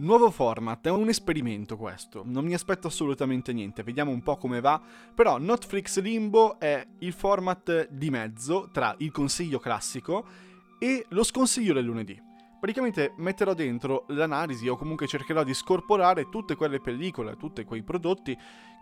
[0.00, 4.62] Nuovo format, è un esperimento questo, non mi aspetto assolutamente niente, vediamo un po' come
[4.62, 4.80] va,
[5.14, 10.24] però Netflix Limbo è il format di mezzo tra il consiglio classico
[10.78, 12.18] e lo sconsiglio del lunedì.
[12.58, 18.34] Praticamente metterò dentro l'analisi o comunque cercherò di scorporare tutte quelle pellicole, tutti quei prodotti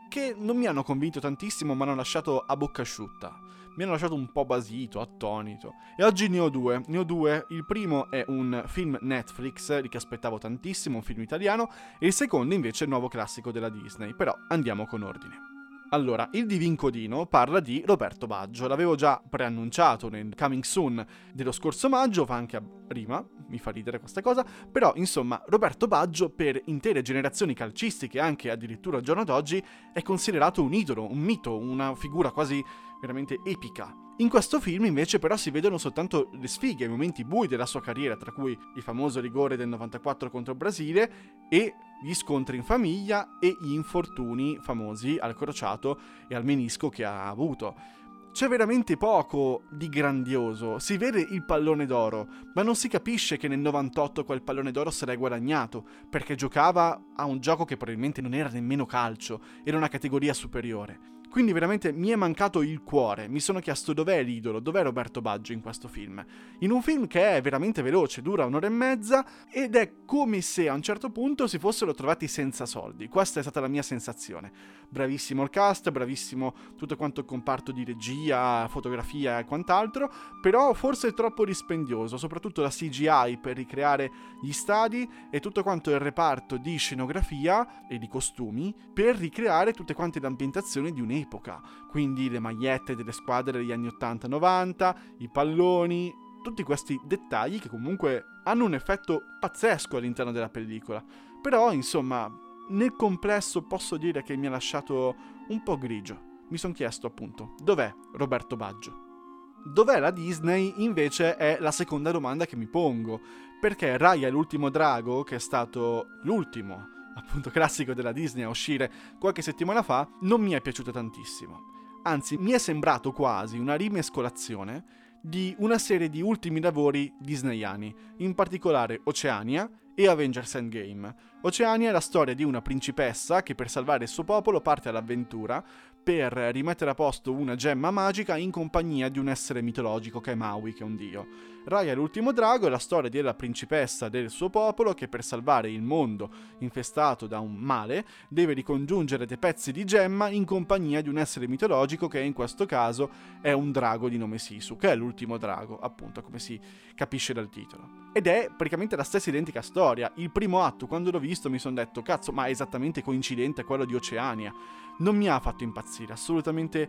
[0.08, 3.47] che non mi hanno convinto tantissimo ma hanno lasciato a bocca asciutta.
[3.78, 5.74] Mi hanno lasciato un po' basito, attonito.
[5.96, 6.82] E oggi ne ho due.
[6.88, 7.46] Ne ho due.
[7.50, 11.70] Il primo è un film Netflix, di che aspettavo tantissimo, un film italiano,
[12.00, 14.16] e il secondo invece è il nuovo classico della Disney.
[14.16, 15.57] Però andiamo con ordine.
[15.90, 21.50] Allora, il Divin Codino parla di Roberto Baggio, l'avevo già preannunciato nel Coming Soon dello
[21.50, 26.28] scorso maggio, fa anche a rima, mi fa ridere questa cosa, però insomma Roberto Baggio
[26.28, 31.56] per intere generazioni calcistiche, anche addirittura al giorno d'oggi, è considerato un idolo, un mito,
[31.56, 32.62] una figura quasi
[33.00, 33.90] veramente epica.
[34.18, 37.80] In questo film invece però si vedono soltanto le sfighe, i momenti bui della sua
[37.80, 41.12] carriera, tra cui il famoso rigore del 94 contro il Brasile
[41.48, 47.04] e gli scontri in famiglia e gli infortuni famosi al crociato e al menisco che
[47.04, 47.96] ha avuto.
[48.30, 53.48] C'è veramente poco di grandioso, si vede il pallone d'oro, ma non si capisce che
[53.48, 58.20] nel 98 quel pallone d'oro se l'è guadagnato, perché giocava a un gioco che probabilmente
[58.20, 61.17] non era nemmeno calcio, era una categoria superiore.
[61.30, 65.52] Quindi veramente mi è mancato il cuore, mi sono chiesto dov'è l'idolo, dov'è Roberto Baggio
[65.52, 66.24] in questo film.
[66.60, 70.68] In un film che è veramente veloce, dura un'ora e mezza ed è come se
[70.68, 73.08] a un certo punto si fossero trovati senza soldi.
[73.08, 74.50] Questa è stata la mia sensazione.
[74.88, 81.12] Bravissimo il cast, bravissimo tutto quanto il comparto di regia, fotografia e quant'altro, però forse
[81.12, 86.76] troppo dispendioso, soprattutto la CGI per ricreare gli stadi e tutto quanto il reparto di
[86.78, 92.38] scenografia e di costumi per ricreare tutte quante le ambientazioni di un epoca, quindi le
[92.38, 98.74] magliette delle squadre degli anni 80-90, i palloni, tutti questi dettagli che comunque hanno un
[98.74, 101.04] effetto pazzesco all'interno della pellicola.
[101.40, 102.30] Però, insomma,
[102.70, 105.14] nel complesso posso dire che mi ha lasciato
[105.48, 106.26] un po' grigio.
[106.48, 109.06] Mi sono chiesto appunto, dov'è Roberto Baggio?
[109.64, 113.20] Dov'è la Disney invece è la seconda domanda che mi pongo,
[113.60, 119.42] perché Raya l'ultimo drago, che è stato l'ultimo appunto classico della Disney a uscire qualche
[119.42, 121.76] settimana fa, non mi è piaciuto tantissimo.
[122.04, 128.34] Anzi, mi è sembrato quasi una rimescolazione di una serie di ultimi lavori disneyani, in
[128.34, 131.14] particolare Oceania e Avengers Endgame.
[131.42, 135.64] Oceania è la storia di una principessa che per salvare il suo popolo parte all'avventura
[136.02, 140.34] per rimettere a posto una gemma magica in compagnia di un essere mitologico che è
[140.34, 141.26] Maui, che è un dio.
[141.66, 145.82] Raya l'ultimo drago è la storia della principessa del suo popolo che per salvare il
[145.82, 146.30] mondo
[146.60, 151.46] infestato da un male deve ricongiungere dei pezzi di gemma in compagnia di un essere
[151.46, 153.10] mitologico che in questo caso
[153.42, 156.58] è un drago di nome Sisu, che è l'ultimo drago, appunto, come si
[156.94, 158.06] capisce dal titolo.
[158.14, 160.10] Ed è praticamente la stessa identica storia.
[160.14, 163.84] Il primo atto, quando l'ho visto, mi sono detto, cazzo, ma è esattamente coincidente quello
[163.84, 164.52] di Oceania.
[164.98, 166.88] Non mi ha fatto impazzire, assolutamente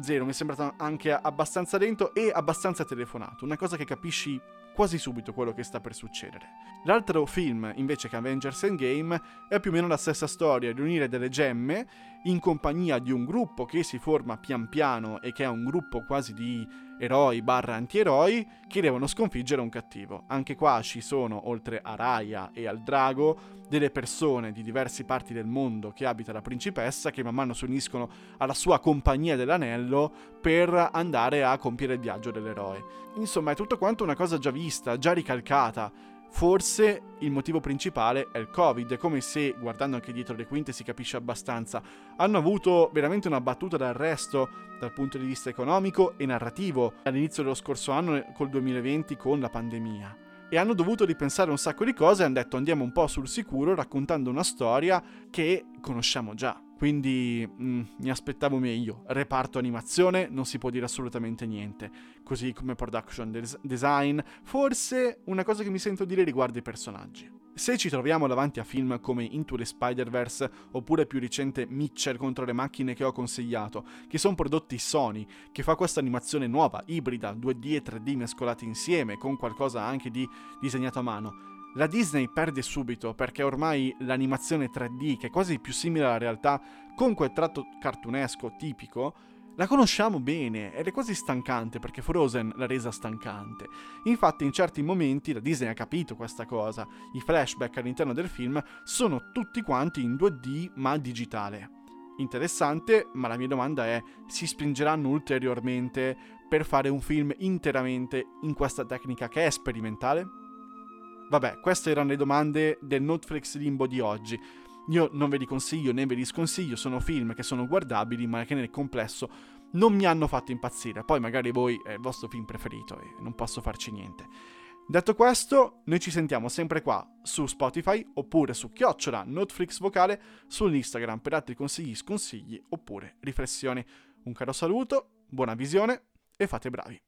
[0.00, 4.40] zero, mi è sembrato anche abbastanza lento e abbastanza telefonato, una cosa che capisci
[4.78, 6.50] quasi subito quello che sta per succedere.
[6.84, 11.28] L'altro film, invece che Avengers Endgame, è più o meno la stessa storia, riunire delle
[11.28, 11.84] gemme
[12.22, 16.04] in compagnia di un gruppo che si forma pian piano e che è un gruppo
[16.04, 16.64] quasi di
[16.96, 20.22] eroi barra antieroi che devono sconfiggere un cattivo.
[20.28, 25.34] Anche qua ci sono, oltre a Raya e al drago, delle persone di diverse parti
[25.34, 28.08] del mondo che abita la principessa che man mano si uniscono
[28.38, 30.10] alla sua compagnia dell'anello
[30.40, 33.06] per andare a compiere il viaggio dell'eroe.
[33.16, 34.67] Insomma, è tutto quanto una cosa già vista,
[34.98, 35.90] già ricalcata.
[36.30, 40.84] Forse il motivo principale è il Covid, come se, guardando anche dietro le quinte, si
[40.84, 41.82] capisce abbastanza.
[42.16, 47.54] Hanno avuto veramente una battuta d'arresto dal punto di vista economico e narrativo all'inizio dello
[47.54, 50.16] scorso anno, col 2020, con la pandemia.
[50.50, 53.28] E hanno dovuto ripensare un sacco di cose e hanno detto andiamo un po' sul
[53.28, 56.67] sicuro raccontando una storia che conosciamo già.
[56.78, 59.02] Quindi mm, mi aspettavo meglio.
[59.08, 61.90] Reparto animazione non si può dire assolutamente niente.
[62.22, 64.20] Così come production des- design.
[64.44, 67.28] Forse una cosa che mi sento dire riguarda i personaggi.
[67.52, 72.44] Se ci troviamo davanti a film come Into the Spider-Verse oppure più recente Mitchell contro
[72.44, 77.32] le macchine che ho consigliato, che sono prodotti Sony, che fa questa animazione nuova, ibrida,
[77.32, 80.24] 2D e 3D mescolati insieme, con qualcosa anche di
[80.60, 85.72] disegnato a mano, la Disney perde subito perché ormai l'animazione 3D, che è quasi più
[85.72, 86.60] simile alla realtà,
[86.94, 89.14] con quel tratto cartunesco tipico,
[89.58, 93.68] la conosciamo bene ed è quasi stancante perché Frozen l'ha resa stancante.
[94.04, 96.86] Infatti in certi momenti la Disney ha capito questa cosa.
[97.14, 101.70] I flashback all'interno del film sono tutti quanti in 2D ma digitale.
[102.18, 106.16] Interessante, ma la mia domanda è, si spingeranno ulteriormente
[106.48, 110.37] per fare un film interamente in questa tecnica che è sperimentale?
[111.28, 114.40] Vabbè, queste erano le domande del Netflix Limbo di oggi.
[114.88, 118.44] Io non ve li consiglio né ve li sconsiglio, sono film che sono guardabili ma
[118.44, 119.28] che nel complesso
[119.72, 121.04] non mi hanno fatto impazzire.
[121.04, 124.26] Poi magari voi è il vostro film preferito e non posso farci niente.
[124.86, 131.18] Detto questo, noi ci sentiamo sempre qua su Spotify oppure su chiocciola Netflix vocale sull'Instagram
[131.18, 133.84] per altri consigli, sconsigli oppure riflessioni.
[134.24, 136.04] Un caro saluto, buona visione
[136.34, 137.07] e fate bravi.